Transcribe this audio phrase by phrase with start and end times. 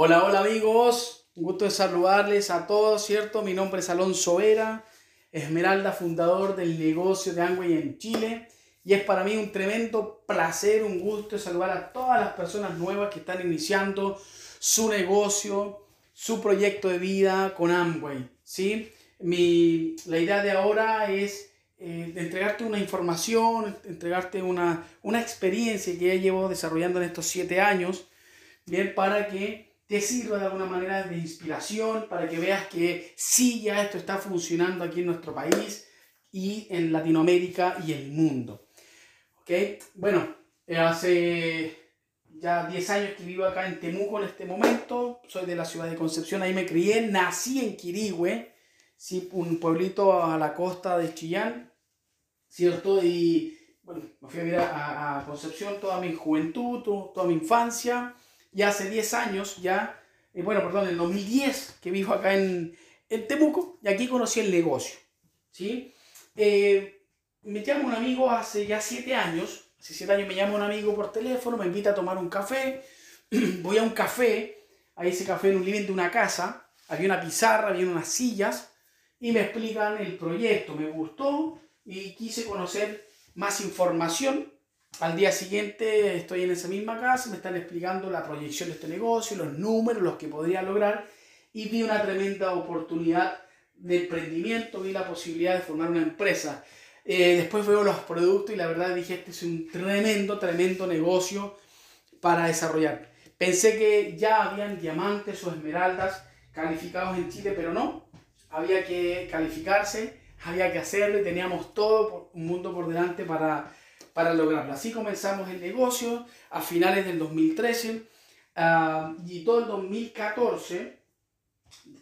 [0.00, 3.42] Hola, hola amigos, un gusto de saludarles a todos, ¿cierto?
[3.42, 4.84] Mi nombre es Alonso Vera,
[5.32, 8.46] Esmeralda, fundador del negocio de Amway en Chile.
[8.84, 12.78] Y es para mí un tremendo placer, un gusto de saludar a todas las personas
[12.78, 14.22] nuevas que están iniciando
[14.60, 18.92] su negocio, su proyecto de vida con Amway, ¿sí?
[19.18, 26.06] Mi, la idea de ahora es eh, entregarte una información, entregarte una, una experiencia que
[26.06, 28.06] ya llevo desarrollando en estos siete años,
[28.64, 33.62] bien, para que te sirva de alguna manera de inspiración para que veas que sí
[33.62, 35.88] ya esto está funcionando aquí en nuestro país
[36.30, 38.68] y en Latinoamérica y el mundo.
[39.40, 39.50] ¿Ok?
[39.94, 41.94] Bueno, eh, hace
[42.26, 45.88] ya 10 años que vivo acá en Temuco en este momento, soy de la ciudad
[45.88, 48.54] de Concepción, ahí me crié, nací en Quirigüe,
[48.94, 49.30] ¿sí?
[49.32, 51.72] un pueblito a la costa de Chillán,
[52.46, 53.02] ¿cierto?
[53.02, 58.14] Y bueno, me fui a vivir a, Concepción toda mi juventud, toda mi infancia
[58.52, 60.00] ya hace 10 años, ya,
[60.34, 62.76] eh, bueno, perdón, en el 2010 que vivo acá en,
[63.08, 64.98] en, Temuco y aquí conocí el negocio,
[65.50, 65.94] ¿sí?
[66.36, 67.02] Eh,
[67.42, 70.94] me llama un amigo hace ya 7 años, hace 7 años me llama un amigo
[70.94, 72.82] por teléfono, me invita a tomar un café,
[73.62, 74.58] voy a un café,
[74.96, 78.72] a ese café en un living de una casa, había una pizarra, había unas sillas
[79.20, 84.52] y me explican el proyecto, me gustó y quise conocer más información
[85.00, 88.88] al día siguiente estoy en esa misma casa, me están explicando la proyección de este
[88.88, 91.06] negocio, los números, los que podría lograr
[91.52, 93.40] y vi una tremenda oportunidad
[93.74, 96.64] de emprendimiento, vi la posibilidad de formar una empresa.
[97.04, 101.56] Eh, después veo los productos y la verdad dije, este es un tremendo, tremendo negocio
[102.20, 103.10] para desarrollar.
[103.38, 108.10] Pensé que ya habían diamantes o esmeraldas calificados en Chile, pero no.
[108.50, 113.72] Había que calificarse, había que hacerlo y teníamos todo un mundo por delante para
[114.18, 114.72] para lograrlo.
[114.72, 118.02] Así comenzamos el negocio a finales del 2013
[118.56, 120.98] ah, y todo el 2014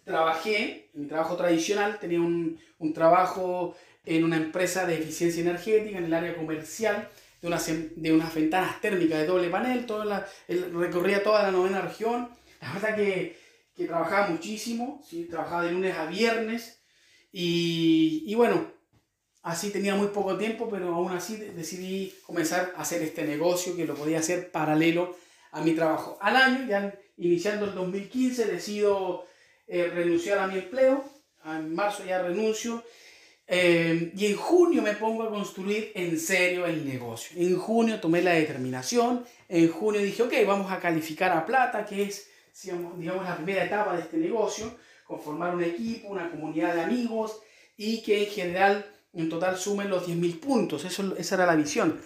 [0.03, 6.05] trabajé, mi trabajo tradicional, tenía un, un, trabajo en una empresa de eficiencia energética en
[6.07, 7.07] el área comercial,
[7.43, 11.83] de unas, de unas ventanas térmicas de doble panel, toda la, recorría toda la novena
[11.83, 12.31] región.
[12.63, 13.39] La verdad que,
[13.77, 15.27] que trabajaba muchísimo, ¿sí?
[15.27, 16.81] trabajaba de lunes a viernes
[17.31, 18.75] y, y bueno,
[19.47, 23.85] Así tenía muy poco tiempo, pero aún así decidí comenzar a hacer este negocio que
[23.85, 25.17] lo podía hacer paralelo
[25.53, 26.19] a mi trabajo.
[26.21, 29.25] Al año, ya iniciando el 2015, decido
[29.69, 31.05] eh, renunciar a mi empleo.
[31.45, 32.83] En marzo ya renuncio.
[33.47, 37.41] Eh, y en junio me pongo a construir en serio el negocio.
[37.41, 39.25] En junio tomé la determinación.
[39.49, 42.29] En junio dije, ok, vamos a calificar a plata, que es,
[42.65, 44.77] digamos, la primera etapa de este negocio.
[45.05, 47.41] Conformar un equipo, una comunidad de amigos
[47.77, 52.01] y que en general en total sumen los 10.000 puntos, Eso, esa era la visión.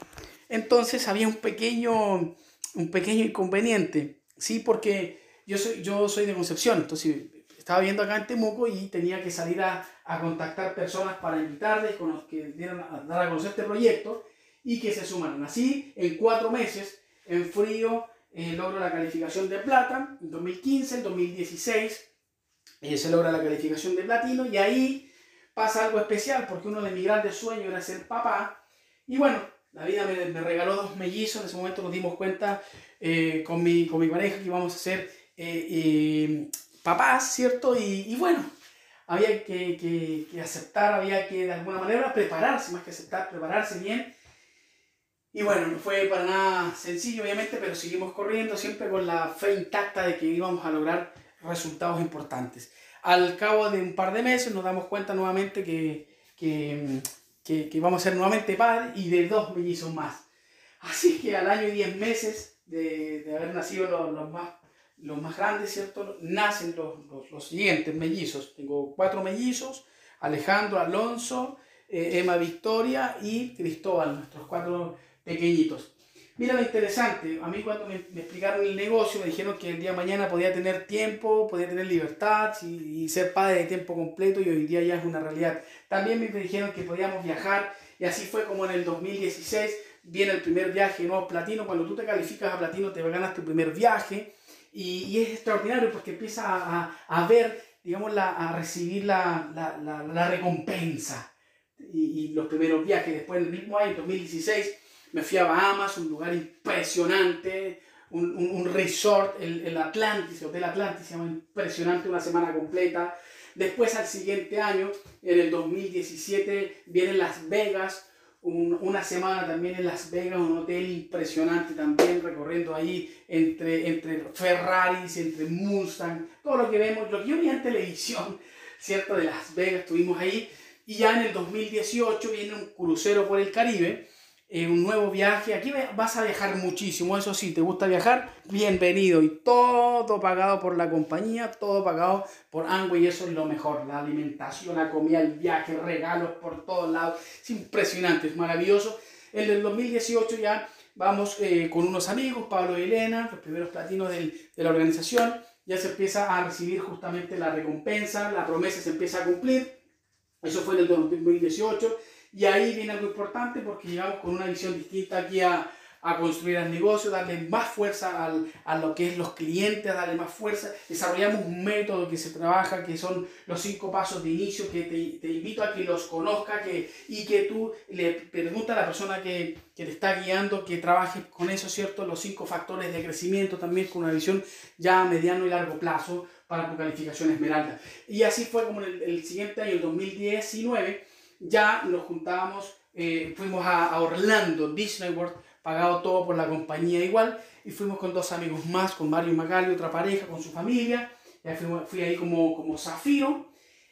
[0.49, 2.37] Entonces había un pequeño,
[2.75, 4.61] un pequeño inconveniente, ¿sí?
[4.61, 7.17] Porque yo soy, yo soy de Concepción, entonces
[7.57, 11.97] estaba viendo acá en Temuco y tenía que salir a, a contactar personas para invitarles,
[11.97, 14.25] con los que dieran a dar a conocer este proyecto
[14.65, 15.43] y que se sumaran.
[15.45, 21.03] Así, en cuatro meses, en frío, eh, logro la calificación de plata, en 2015, en
[21.03, 22.11] 2016
[22.81, 25.10] eh, se logra la calificación de platino y ahí
[25.55, 28.63] pasa algo especial porque uno de mis grandes sueños era ser papá.
[29.07, 29.41] Y bueno,
[29.73, 31.43] la vida me, regaló dos mellizos.
[31.43, 32.63] En ese momento nos dimos cuenta
[32.99, 35.01] eh, con, mi, con mi pareja que íbamos a ser
[35.37, 36.51] eh, eh,
[36.83, 37.77] papás, ¿cierto?
[37.77, 38.45] Y, bueno,
[39.07, 43.79] había que, que, que, aceptar, había que de alguna manera prepararse, más que aceptar, prepararse
[43.79, 44.15] bien.
[45.33, 49.55] Y bueno, no fue para nada sencillo, obviamente, pero seguimos corriendo siempre con la fe
[49.55, 52.73] intacta de que íbamos a lograr resultados importantes.
[53.03, 57.01] Al cabo de un par de meses nos damos cuenta nuevamente que, que,
[57.45, 60.29] que, vamos a ser nuevamente padres y de dos mellizos más.
[60.81, 64.51] Así que al año y diez meses de, de haber nacido los, los, más,
[64.99, 66.17] los más grandes, ¿cierto?
[66.21, 68.55] Nacen los, los, los, siguientes mellizos.
[68.55, 69.87] Tengo cuatro mellizos,
[70.21, 75.95] Alejandro, Alonso, eh, Emma Victoria y Cristóbal, nuestros cuatro pequeñitos.
[76.41, 79.91] Mira lo interesante, a mí cuando me, explicaron el negocio me dijeron que el día
[79.91, 84.49] de mañana podía tener tiempo, podía tener libertad y, ser padre de tiempo completo y
[84.49, 85.63] hoy día ya es una realidad.
[85.87, 89.71] También me dijeron que podíamos viajar y así fue como en el 2016
[90.05, 91.67] viene el primer viaje nuevo platino.
[91.67, 94.35] Cuando tú te calificas a platino te ganas tu primer viaje
[94.73, 100.03] y, y es extraordinario porque empiezas a, a, ver, digamos, la, a recibir la, la,
[100.05, 101.35] la recompensa
[101.79, 103.13] y, y, los primeros viajes.
[103.13, 104.81] Después, en el mismo año, 2016,
[105.13, 110.65] me fui a Bahamas, un lugar impresionante, un, un, resort, el, el, Atlantis, el Hotel
[110.65, 113.17] Atlantis, impresionante, una semana completa.
[113.55, 114.91] Después al siguiente año,
[115.23, 118.07] en el 2017, viene Las Vegas,
[118.43, 125.17] una semana también en Las Vegas, un hotel impresionante también, recorriendo ahí entre, entre Ferraris,
[125.19, 128.39] entre Mustang, todo lo que vemos, lo que yo vi en televisión,
[128.79, 129.15] ¿cierto?
[129.15, 130.49] De Las Vegas, estuvimos ahí.
[130.87, 134.09] Y ya en el 2018 viene un crucero por el Caribe
[134.53, 135.55] eh, un nuevo viaje.
[135.55, 139.23] Aquí vas a viajar muchísimo, eso sí, te gusta viajar, bienvenido.
[139.23, 143.87] Y todo pagado por la compañía, todo pagado por Angway, y eso es lo mejor.
[143.87, 147.21] La alimentación, la comida, el viaje, regalos por todos lados.
[147.41, 148.99] Es impresionante, es maravilloso.
[149.33, 154.11] En el 2018 ya vamos eh, con unos amigos, Pablo y Elena, los primeros platinos
[154.11, 155.33] del, de la organización.
[155.65, 159.79] Ya se empieza a recibir justamente la recompensa, la promesa se empieza a cumplir.
[160.43, 161.99] Eso fue en el 2018
[162.33, 165.71] y ahí viene algo importante porque llegamos con una visión distinta aquí a,
[166.03, 170.15] a construir el negocio, darle más fuerza al, a lo que es los clientes, darle
[170.15, 170.73] más fuerza.
[170.89, 175.19] Desarrollamos un método que se trabaja, que son los cinco pasos de inicio, que te,
[175.19, 179.23] te invito a que los conozca que, y que tú le preguntas a la persona
[179.23, 182.07] que, que, te está guiando, que trabaje con eso, ¿cierto?
[182.07, 184.43] Los cinco factores de crecimiento también con una visión
[184.79, 187.79] ya a mediano y largo plazo para tu calificación esmeralda.
[188.09, 193.67] Y así fue como el, el siguiente año, el 2019 ya nos juntábamos, eh, fuimos
[193.67, 198.67] a, Orlando, Disney World, pagado todo por la compañía igual, y fuimos con dos amigos
[198.67, 203.49] más, con Mario Magali, otra pareja, con su familia, ya fui, ahí como, como Zafiro,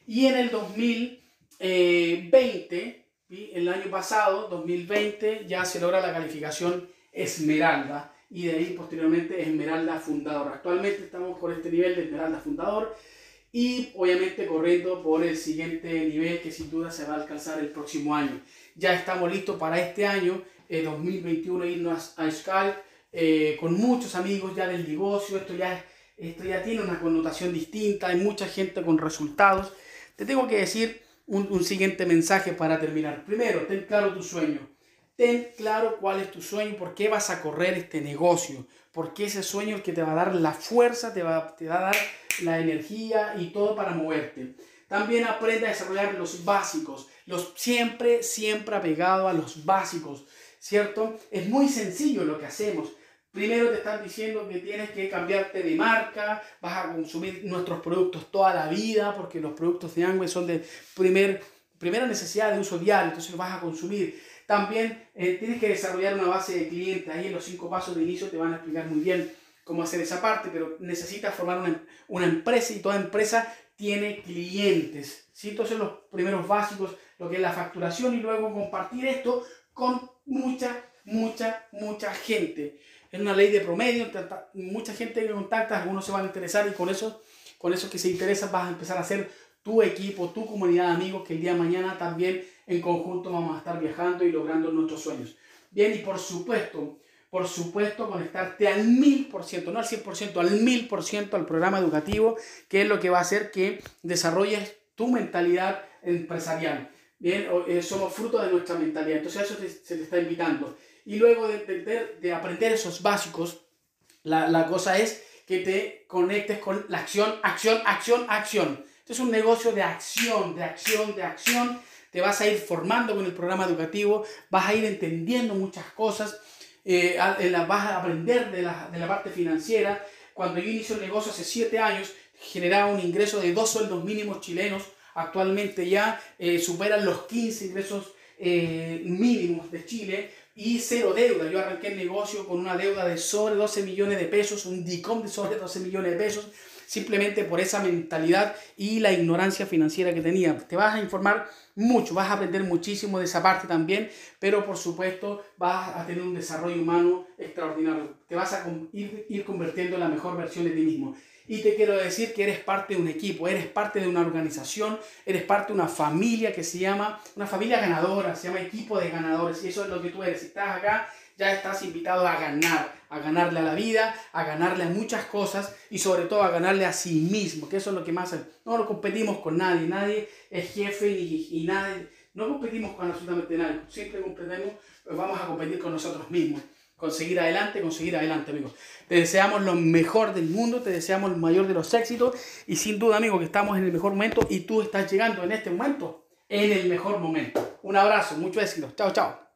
[0.06, 8.46] y en el 2020, el año pasado, 2020, ya se logra la calificación Esmeralda, y
[8.46, 10.52] de ahí posteriormente Esmeralda Fundador.
[10.52, 12.94] Actualmente estamos con este nivel de Esmeralda Fundador,
[13.52, 17.68] y obviamente corriendo por el siguiente nivel que sin duda se va a alcanzar el
[17.68, 18.40] próximo año.
[18.74, 22.76] Ya estamos listos para este año, eh, 2021, irnos a, Skype
[23.12, 25.38] eh, con muchos amigos ya del negocio.
[25.38, 25.84] Esto ya,
[26.16, 29.72] esto ya tiene una connotación distinta, hay mucha gente con resultados.
[30.16, 33.24] Te tengo que decir un, un siguiente mensaje para terminar.
[33.24, 34.77] Primero, ten claro tu sueño.
[35.18, 39.42] Ten claro cuál es tu sueño, por qué vas a correr este negocio, porque ese
[39.42, 41.82] sueño es el que te va a dar la fuerza, te va, te va a
[41.86, 41.96] dar
[42.42, 44.54] la energía y todo para moverte.
[44.86, 50.24] También aprende a desarrollar los básicos, los siempre, siempre apegado a los básicos,
[50.60, 51.18] ¿cierto?
[51.32, 52.92] Es muy sencillo lo que hacemos.
[53.32, 58.30] Primero te están diciendo que tienes que cambiarte de marca, vas a consumir nuestros productos
[58.30, 61.42] toda la vida, porque los productos de Angway son de primer,
[61.76, 64.37] primera necesidad de uso diario, entonces los vas a consumir.
[64.48, 68.02] También eh, tienes que desarrollar una base de clientes, ahí en los cinco pasos de
[68.02, 69.30] inicio te van a explicar muy bien
[69.62, 75.28] cómo hacer esa parte, pero necesitas formar una, una empresa y toda empresa tiene clientes.
[75.34, 75.50] ¿sí?
[75.50, 80.82] Entonces los primeros básicos, lo que es la facturación y luego compartir esto con mucha,
[81.04, 82.80] mucha, mucha gente.
[83.12, 84.06] Es una ley de promedio,
[84.54, 87.22] mucha gente que contacta, algunos se van a interesar y con eso,
[87.58, 89.30] con eso que se interesan vas a empezar a hacer
[89.68, 93.54] tu equipo, tu comunidad de amigos que el día de mañana también en conjunto vamos
[93.54, 95.36] a estar viajando y logrando nuestros sueños.
[95.70, 96.96] Bien, y por supuesto,
[97.28, 101.44] por supuesto, conectarte al mil por ciento, no al 100%, al mil por ciento al
[101.44, 106.90] programa educativo, que es lo que va a hacer que desarrolles tu mentalidad empresarial.
[107.18, 110.78] Bien, eh, somos fruto de nuestra mentalidad, entonces eso se te está invitando.
[111.04, 113.66] Y luego de, de, aprender esos básicos,
[114.22, 118.87] la, la cosa es que te conectes con la acción, acción, acción, acción.
[119.08, 121.80] Esto es un negocio de acción, de acción, de acción.
[122.10, 126.38] Te vas a ir formando con el programa educativo, vas a ir entendiendo muchas cosas
[126.84, 127.16] eh,
[127.66, 130.06] vas a aprender de la, de la parte financiera.
[130.34, 134.42] Cuando yo inicio el negocio hace 7 años, generaba un ingreso de dos sueldos mínimos
[134.42, 134.82] chilenos.
[135.14, 141.50] Actualmente ya eh, superan los 15 ingresos eh, mínimos de Chile y cero deuda.
[141.50, 145.22] Yo arranqué el negocio con una deuda de sobre 12 millones de pesos, un DICOM
[145.22, 146.48] de sobre 12 millones de pesos,
[146.88, 150.56] simplemente por esa mentalidad y la ignorancia financiera que tenía.
[150.56, 154.78] Te vas a informar mucho, vas a aprender muchísimo de esa parte también, pero por
[154.78, 158.14] supuesto vas a tener un desarrollo humano extraordinario.
[158.26, 161.14] Te vas a ir, ir convirtiendo en la mejor versión de ti mismo.
[161.48, 164.98] Y te quiero decir que eres parte de un equipo, eres parte de una organización,
[165.24, 169.08] eres parte de una familia que se llama, una familia ganadora, se llama equipo de
[169.08, 169.64] ganadores.
[169.64, 170.40] Y eso es lo que tú eres.
[170.40, 174.84] Si estás acá, ya estás invitado a ganar, a ganarle a la vida, a ganarle
[174.84, 178.04] a muchas cosas y sobre todo a ganarle a sí mismo, que eso es lo
[178.04, 178.36] que más...
[178.66, 182.08] No lo competimos con nadie, nadie es jefe y, y nadie...
[182.34, 186.60] No competimos con absolutamente nadie, siempre competimos, pues vamos a competir con nosotros mismos.
[186.98, 188.74] Conseguir adelante, conseguir adelante, amigos.
[189.08, 192.36] Te deseamos lo mejor del mundo, te deseamos el mayor de los éxitos
[192.66, 195.52] y sin duda, amigo, que estamos en el mejor momento y tú estás llegando en
[195.52, 197.78] este momento en el mejor momento.
[197.82, 198.92] Un abrazo, mucho éxito.
[198.96, 199.47] Chao, chao.